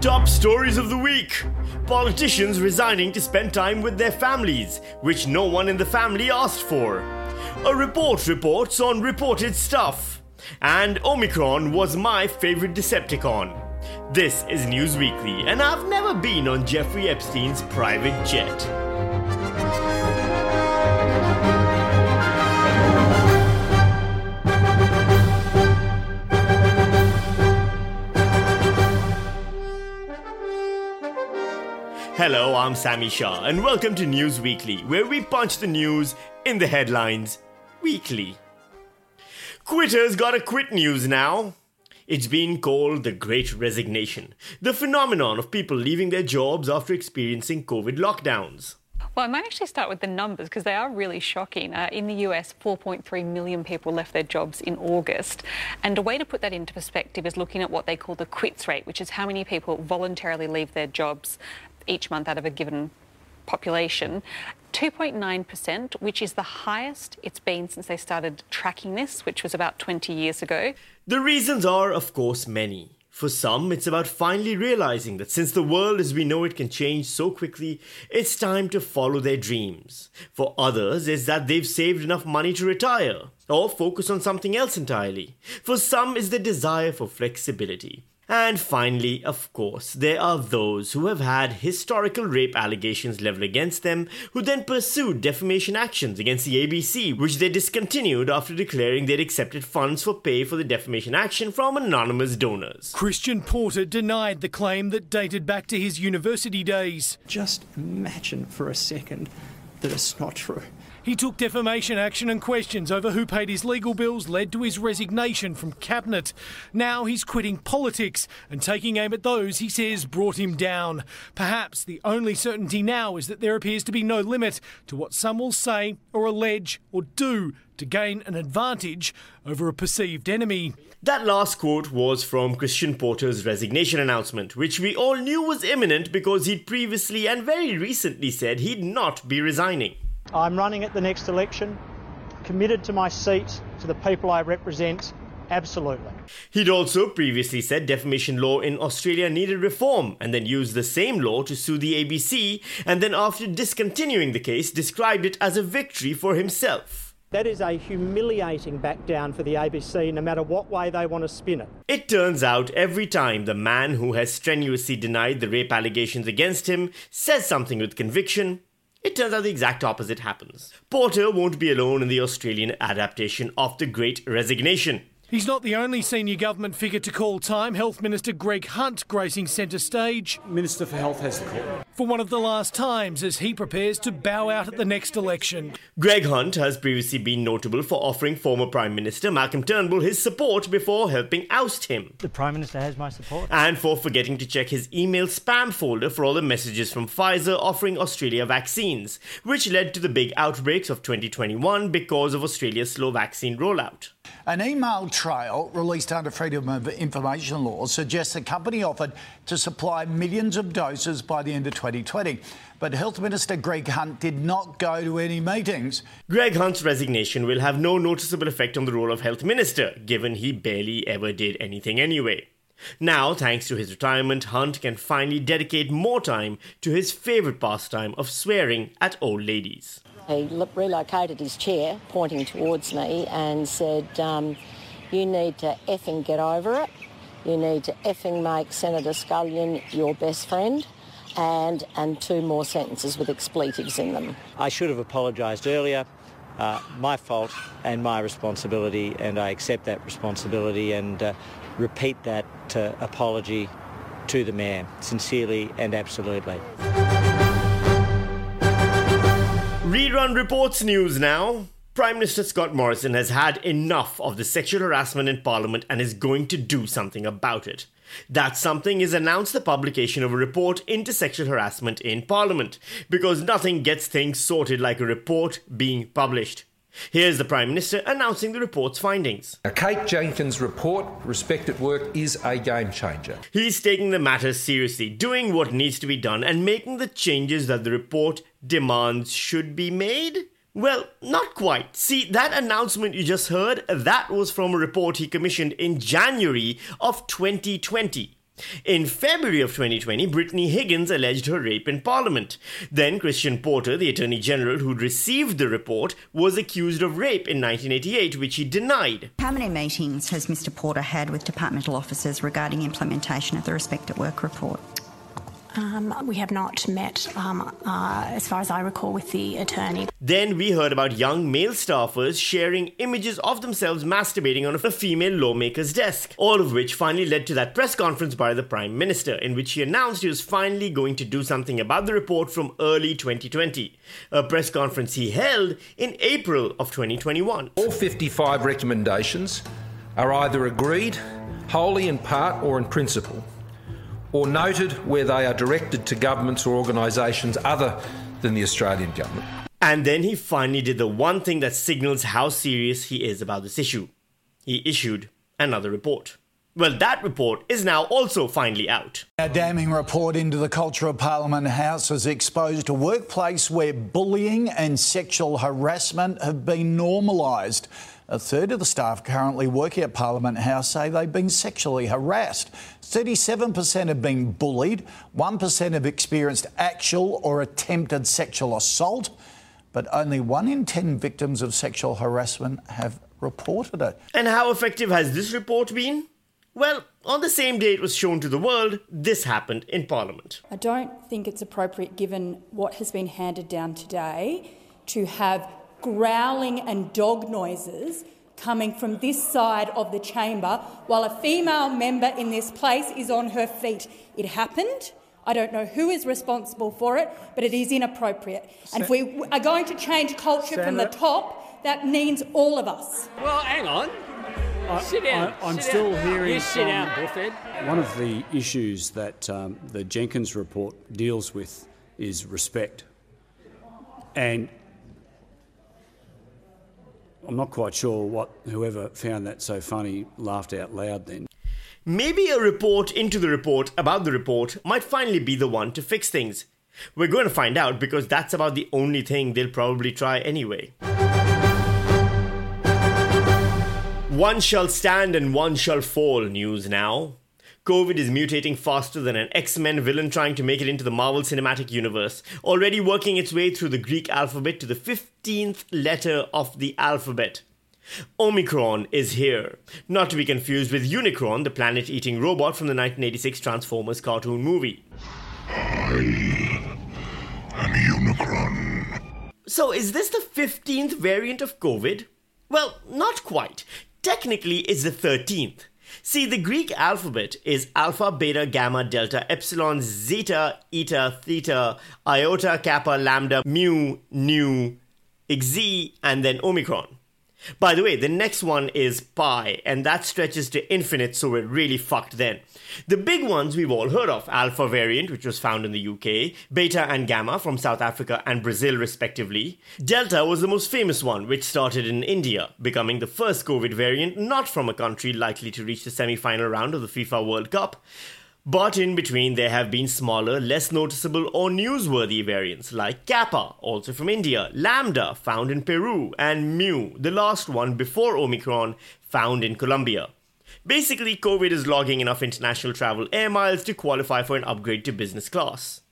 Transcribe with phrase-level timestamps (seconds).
[0.00, 1.44] Top stories of the week
[1.88, 6.62] politicians resigning to spend time with their families, which no one in the family asked
[6.62, 6.98] for.
[7.64, 10.22] A report reports on reported stuff.
[10.62, 13.52] And Omicron was my favorite Decepticon.
[14.14, 18.87] This is News Weekly, and I've never been on Jeffrey Epstein's private jet.
[32.30, 36.14] Hello, I'm Sami Shah, and welcome to News Weekly, where we punch the news
[36.44, 37.38] in the headlines
[37.80, 38.36] weekly.
[39.64, 41.54] Quitters gotta quit news now.
[42.06, 47.64] It's been called the Great Resignation, the phenomenon of people leaving their jobs after experiencing
[47.64, 48.74] COVID lockdowns.
[49.14, 51.74] Well, I might actually start with the numbers because they are really shocking.
[51.74, 55.42] Uh, in the US, 4.3 million people left their jobs in August.
[55.82, 58.26] And a way to put that into perspective is looking at what they call the
[58.26, 61.36] quits rate, which is how many people voluntarily leave their jobs
[61.88, 62.90] each month out of a given
[63.46, 64.22] population.
[64.72, 69.78] 2.9%, which is the highest it's been since they started tracking this, which was about
[69.78, 70.74] 20 years ago.
[71.06, 72.98] The reasons are, of course, many.
[73.18, 76.68] For some, it's about finally realizing that since the world as we know it can
[76.68, 77.80] change so quickly,
[78.10, 80.10] it's time to follow their dreams.
[80.32, 84.76] For others, it's that they've saved enough money to retire or focus on something else
[84.76, 85.36] entirely.
[85.64, 88.04] For some, it's the desire for flexibility.
[88.30, 93.82] And finally, of course, there are those who have had historical rape allegations leveled against
[93.82, 99.18] them, who then pursued defamation actions against the ABC, which they discontinued after declaring they'd
[99.18, 102.92] accepted funds for pay for the defamation action from anonymous donors.
[102.92, 107.16] Christian Porter denied the claim that dated back to his university days.
[107.26, 109.30] Just imagine for a second
[109.80, 110.62] that it's not true.
[111.08, 114.78] He took defamation action and questions over who paid his legal bills led to his
[114.78, 116.34] resignation from cabinet.
[116.74, 121.04] Now he's quitting politics and taking aim at those he says brought him down.
[121.34, 125.14] Perhaps the only certainty now is that there appears to be no limit to what
[125.14, 129.14] some will say or allege or do to gain an advantage
[129.46, 130.74] over a perceived enemy.
[131.02, 136.12] That last quote was from Christian Porter's resignation announcement, which we all knew was imminent
[136.12, 139.94] because he'd previously and very recently said he'd not be resigning.
[140.34, 141.78] I'm running at the next election,
[142.44, 145.14] committed to my seat, to the people I represent,
[145.50, 146.10] absolutely.
[146.50, 151.20] He'd also previously said defamation law in Australia needed reform and then used the same
[151.20, 155.62] law to sue the ABC, and then after discontinuing the case, described it as a
[155.62, 157.14] victory for himself.
[157.30, 161.24] That is a humiliating back down for the ABC, no matter what way they want
[161.24, 161.68] to spin it.
[161.86, 166.68] It turns out every time the man who has strenuously denied the rape allegations against
[166.68, 168.60] him says something with conviction,
[169.02, 170.72] it turns out the exact opposite happens.
[170.90, 175.02] Porter won't be alone in the Australian adaptation of the Great Resignation.
[175.30, 177.74] He's not the only senior government figure to call time.
[177.74, 180.40] Health Minister Greg Hunt gracing centre stage.
[180.46, 181.84] Minister for Health has the call.
[181.92, 185.16] For one of the last times as he prepares to bow out at the next
[185.16, 185.74] election.
[185.98, 190.70] Greg Hunt has previously been notable for offering former Prime Minister Malcolm Turnbull his support
[190.70, 192.14] before helping oust him.
[192.20, 193.48] The Prime Minister has my support.
[193.50, 197.58] And for forgetting to check his email spam folder for all the messages from Pfizer
[197.60, 203.10] offering Australia vaccines, which led to the big outbreaks of 2021 because of Australia's slow
[203.10, 204.12] vaccine rollout.
[204.46, 209.12] An email trail released under Freedom of Information law suggests the company offered
[209.46, 212.40] to supply millions of doses by the end of 2020.
[212.78, 216.02] But Health Minister Greg Hunt did not go to any meetings.
[216.30, 220.36] Greg Hunt's resignation will have no noticeable effect on the role of Health Minister, given
[220.36, 222.48] he barely ever did anything anyway.
[223.00, 228.14] Now, thanks to his retirement, Hunt can finally dedicate more time to his favourite pastime
[228.16, 230.00] of swearing at old ladies.
[230.28, 234.56] He relocated his chair, pointing towards me, and said, um,
[235.10, 236.90] You need to effing get over it.
[237.46, 240.86] You need to effing make Senator Scullion your best friend.
[241.36, 244.34] And, and two more sentences with expletives in them.
[244.58, 246.04] I should have apologised earlier.
[246.58, 247.52] Uh, my fault
[247.84, 251.34] and my responsibility, and I accept that responsibility and uh,
[251.76, 252.44] repeat that
[252.74, 253.68] uh, apology
[254.28, 256.58] to the man, sincerely and absolutely.
[259.88, 261.64] Rerun Reports news now.
[261.94, 266.12] Prime Minister Scott Morrison has had enough of the sexual harassment in Parliament and is
[266.12, 267.86] going to do something about it.
[268.28, 273.40] That something is announced the publication of a report into sexual harassment in Parliament, because
[273.40, 276.64] nothing gets things sorted like a report being published.
[277.10, 279.56] Here's the Prime Minister announcing the report's findings.
[279.74, 283.38] Kate Jenkins' report, Respect at Work, is a game changer.
[283.52, 287.68] He's taking the matter seriously, doing what needs to be done, and making the changes
[287.68, 290.46] that the report demands should be made.
[290.74, 291.96] Well, not quite.
[291.96, 296.78] See, that announcement you just heard, that was from a report he commissioned in January
[297.00, 298.38] of 2020.
[298.84, 302.58] In February of 2020, Brittany Higgins alleged her rape in Parliament.
[302.90, 307.60] Then Christian Porter, the Attorney General who'd received the report, was accused of rape in
[307.60, 309.30] 1988, which he denied.
[309.38, 314.10] How many meetings has Mr Porter had with departmental officers regarding implementation of the Respect
[314.10, 314.80] at Work report?
[315.78, 320.08] Um, we have not met, um, uh, as far as I recall, with the attorney.
[320.20, 325.34] Then we heard about young male staffers sharing images of themselves masturbating on a female
[325.34, 329.36] lawmaker's desk, all of which finally led to that press conference by the Prime Minister,
[329.36, 332.74] in which he announced he was finally going to do something about the report from
[332.80, 333.96] early 2020.
[334.32, 337.70] A press conference he held in April of 2021.
[337.76, 339.62] All 55 recommendations
[340.16, 341.16] are either agreed,
[341.68, 343.44] wholly in part or in principle
[344.32, 348.00] or noted where they are directed to governments or organisations other
[348.42, 349.46] than the Australian government.
[349.80, 353.62] And then he finally did the one thing that signals how serious he is about
[353.62, 354.08] this issue.
[354.64, 356.36] He issued another report.
[356.78, 359.24] Well, that report is now also finally out.
[359.36, 364.68] A damning report into the Culture of Parliament House has exposed a workplace where bullying
[364.68, 367.88] and sexual harassment have been normalised.
[368.28, 372.70] A third of the staff currently working at Parliament House say they've been sexually harassed.
[373.02, 375.04] 37% have been bullied,
[375.36, 379.30] 1% have experienced actual or attempted sexual assault,
[379.92, 384.20] but only 1 in 10 victims of sexual harassment have reported it.
[384.32, 386.28] And how effective has this report been?
[386.78, 390.60] Well, on the same day it was shown to the world, this happened in Parliament.
[390.70, 395.68] I don't think it's appropriate, given what has been handed down today, to have
[396.02, 398.24] growling and dog noises
[398.56, 400.76] coming from this side of the chamber
[401.08, 404.06] while a female member in this place is on her feet.
[404.36, 405.10] It happened.
[405.44, 408.70] I don't know who is responsible for it, but it is inappropriate.
[408.94, 410.84] And if we are going to change culture Senator.
[410.84, 413.28] from the top, that means all of us.
[413.42, 414.67] Well, hang on.
[414.88, 415.52] I, sit down.
[415.62, 416.26] I, am sit still down.
[416.26, 416.54] hearing.
[416.54, 417.52] You sit down, Buffett.
[417.86, 421.86] One of the issues that um, the Jenkins report deals with
[422.16, 423.04] is respect.
[424.34, 424.68] And
[427.46, 431.46] I'm not quite sure what whoever found that so funny laughed out loud then.
[432.06, 436.02] Maybe a report into the report about the report might finally be the one to
[436.02, 436.64] fix things.
[437.14, 440.94] We're going to find out because that's about the only thing they'll probably try anyway.
[444.38, 447.38] One shall stand and one shall fall news now.
[447.84, 451.10] COVID is mutating faster than an X Men villain trying to make it into the
[451.10, 456.46] Marvel Cinematic Universe, already working its way through the Greek alphabet to the 15th letter
[456.54, 457.62] of the alphabet.
[458.38, 462.94] Omicron is here, not to be confused with Unicron, the planet eating robot from the
[462.94, 465.04] 1986 Transformers cartoon movie.
[465.68, 466.12] I
[467.74, 469.50] am Unicron.
[469.66, 472.26] So, is this the 15th variant of COVID?
[472.70, 473.84] Well, not quite.
[474.22, 475.86] Technically, it's the 13th.
[476.22, 483.10] See, the Greek alphabet is alpha, beta, gamma, delta, epsilon, zeta, eta, theta, iota, kappa,
[483.10, 484.96] lambda, mu, nu,
[485.50, 487.17] xi, and then omicron.
[487.80, 491.66] By the way, the next one is pi, and that stretches to infinite, so we're
[491.66, 492.60] really fucked then.
[493.06, 496.56] The big ones we've all heard of Alpha variant, which was found in the UK,
[496.72, 499.80] Beta and Gamma from South Africa and Brazil, respectively.
[500.02, 504.36] Delta was the most famous one, which started in India, becoming the first COVID variant
[504.36, 507.70] not from a country likely to reach the semi final round of the FIFA World
[507.70, 508.02] Cup.
[508.70, 514.12] But in between, there have been smaller, less noticeable, or newsworthy variants like Kappa, also
[514.12, 519.74] from India, Lambda, found in Peru, and Mu, the last one before Omicron, found in
[519.74, 520.28] Colombia.
[520.86, 525.12] Basically, COVID is logging enough international travel air miles to qualify for an upgrade to
[525.12, 526.02] business class.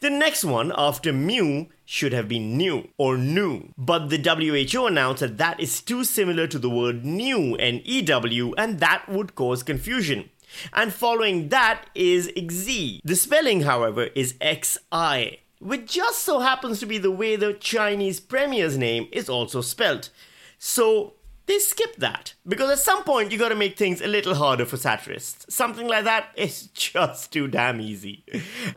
[0.00, 5.20] The next one after mu should have been new or new, but the WHO announced
[5.20, 9.62] that that is too similar to the word new and EW and that would cause
[9.62, 10.30] confusion.
[10.72, 13.00] And following that is XI.
[13.04, 18.20] The spelling, however, is XI, which just so happens to be the way the Chinese
[18.20, 20.10] premier's name is also spelt.
[20.58, 21.14] So
[21.46, 24.64] they skip that because at some point you got to make things a little harder
[24.64, 25.54] for satirists.
[25.54, 28.24] Something like that is just too damn easy.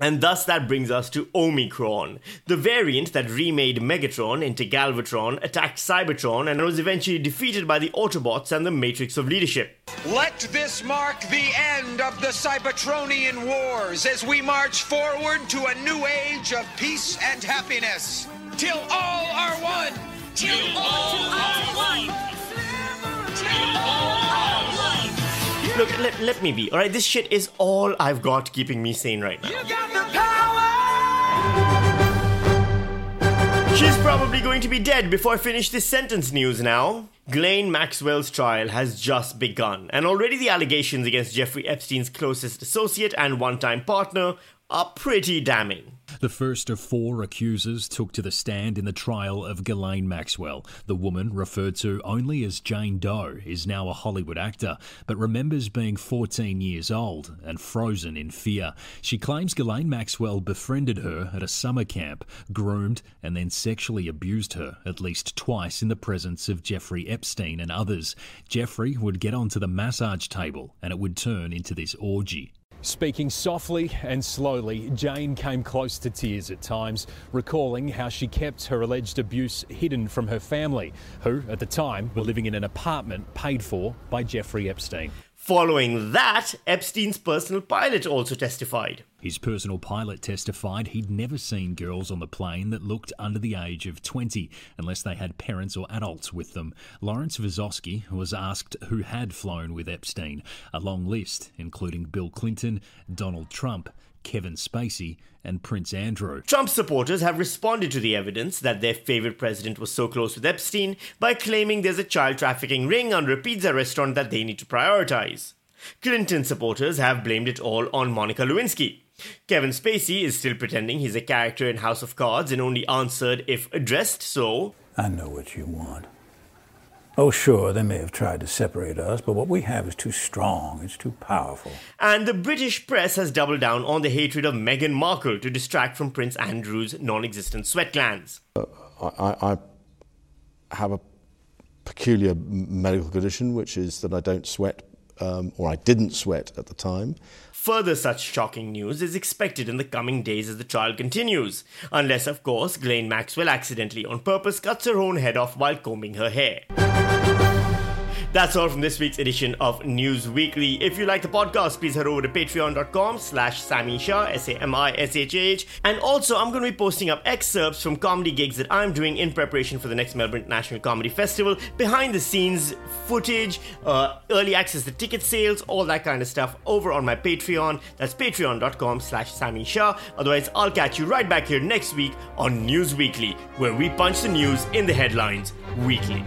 [0.01, 5.77] And thus that brings us to Omicron, the variant that remade Megatron into Galvatron, attacked
[5.77, 9.77] Cybertron, and was eventually defeated by the Autobots and the Matrix of Leadership.
[10.05, 15.75] Let this mark the end of the Cybertronian wars as we march forward to a
[15.83, 18.27] new age of peace and happiness.
[18.57, 19.93] Till all are one.
[20.35, 21.76] Till all are one.
[25.77, 26.91] Look, let, let me be, alright?
[26.91, 29.49] This shit is all I've got keeping me sane right now.
[33.75, 37.09] She's probably going to be dead before I finish this sentence news now.
[37.29, 43.13] Ghislaine Maxwell's trial has just begun, and already the allegations against Jeffrey Epstein's closest associate
[43.15, 44.33] and one time partner
[44.69, 45.93] are pretty damning.
[46.19, 50.65] The first of four accusers took to the stand in the trial of Ghislaine Maxwell.
[50.87, 55.69] The woman, referred to only as Jane Doe, is now a Hollywood actor, but remembers
[55.69, 58.73] being 14 years old and frozen in fear.
[59.01, 64.53] She claims Ghislaine Maxwell befriended her at a summer camp, groomed, and then sexually abused
[64.53, 68.15] her at least twice in the presence of Jeffrey Epstein and others.
[68.49, 72.51] Jeffrey would get onto the massage table and it would turn into this orgy.
[72.81, 78.65] Speaking softly and slowly, Jane came close to tears at times, recalling how she kept
[78.67, 82.63] her alleged abuse hidden from her family, who at the time were living in an
[82.63, 85.11] apartment paid for by Jeffrey Epstein.
[85.47, 89.05] Following that, Epstein's personal pilot also testified.
[89.21, 93.55] His personal pilot testified he'd never seen girls on the plane that looked under the
[93.55, 96.73] age of 20 unless they had parents or adults with them.
[96.99, 102.81] Lawrence Visoski was asked who had flown with Epstein, a long list including Bill Clinton,
[103.09, 103.89] Donald Trump,
[104.27, 106.41] Kevin Spacey, and Prince Andrew.
[106.41, 110.45] Trump supporters have responded to the evidence that their favorite president was so close with
[110.45, 114.59] Epstein by claiming there's a child trafficking ring under a pizza restaurant that they need
[114.59, 115.53] to prioritize.
[116.01, 118.99] Clinton supporters have blamed it all on Monica Lewinsky.
[119.47, 123.45] Kevin Spacey is still pretending he's a character in House of Cards and only answered
[123.47, 124.75] if addressed so.
[124.97, 126.05] I know what you want.
[127.19, 130.11] Oh, sure, they may have tried to separate us, but what we have is too
[130.11, 131.71] strong, it's too powerful.
[131.99, 135.97] And the British press has doubled down on the hatred of Meghan Markle to distract
[135.97, 138.41] from Prince Andrew's non existent sweat glands.
[138.55, 138.65] Uh,
[139.01, 139.57] I, I
[140.75, 140.99] have a
[141.85, 144.83] peculiar medical condition, which is that I don't sweat,
[145.19, 147.15] um, or I didn't sweat at the time.
[147.51, 152.27] Further such shocking news is expected in the coming days as the trial continues, unless,
[152.27, 156.29] of course, Ghislaine Maxwell accidentally on purpose cuts her own head off while combing her
[156.29, 156.61] hair.
[158.33, 160.83] That's all from this week's edition of News Weekly.
[160.83, 164.25] If you like the podcast, please head over to patreon.com slash Sami Shah.
[165.85, 169.17] And also, I'm going to be posting up excerpts from comedy gigs that I'm doing
[169.17, 174.53] in preparation for the next Melbourne International Comedy Festival, behind the scenes footage, uh, early
[174.55, 177.81] access to ticket sales, all that kind of stuff over on my Patreon.
[177.95, 179.97] That's patreon.com slash Sami Shah.
[180.17, 184.21] Otherwise, I'll catch you right back here next week on News Weekly, where we punch
[184.21, 186.23] the news in the headlines weekly.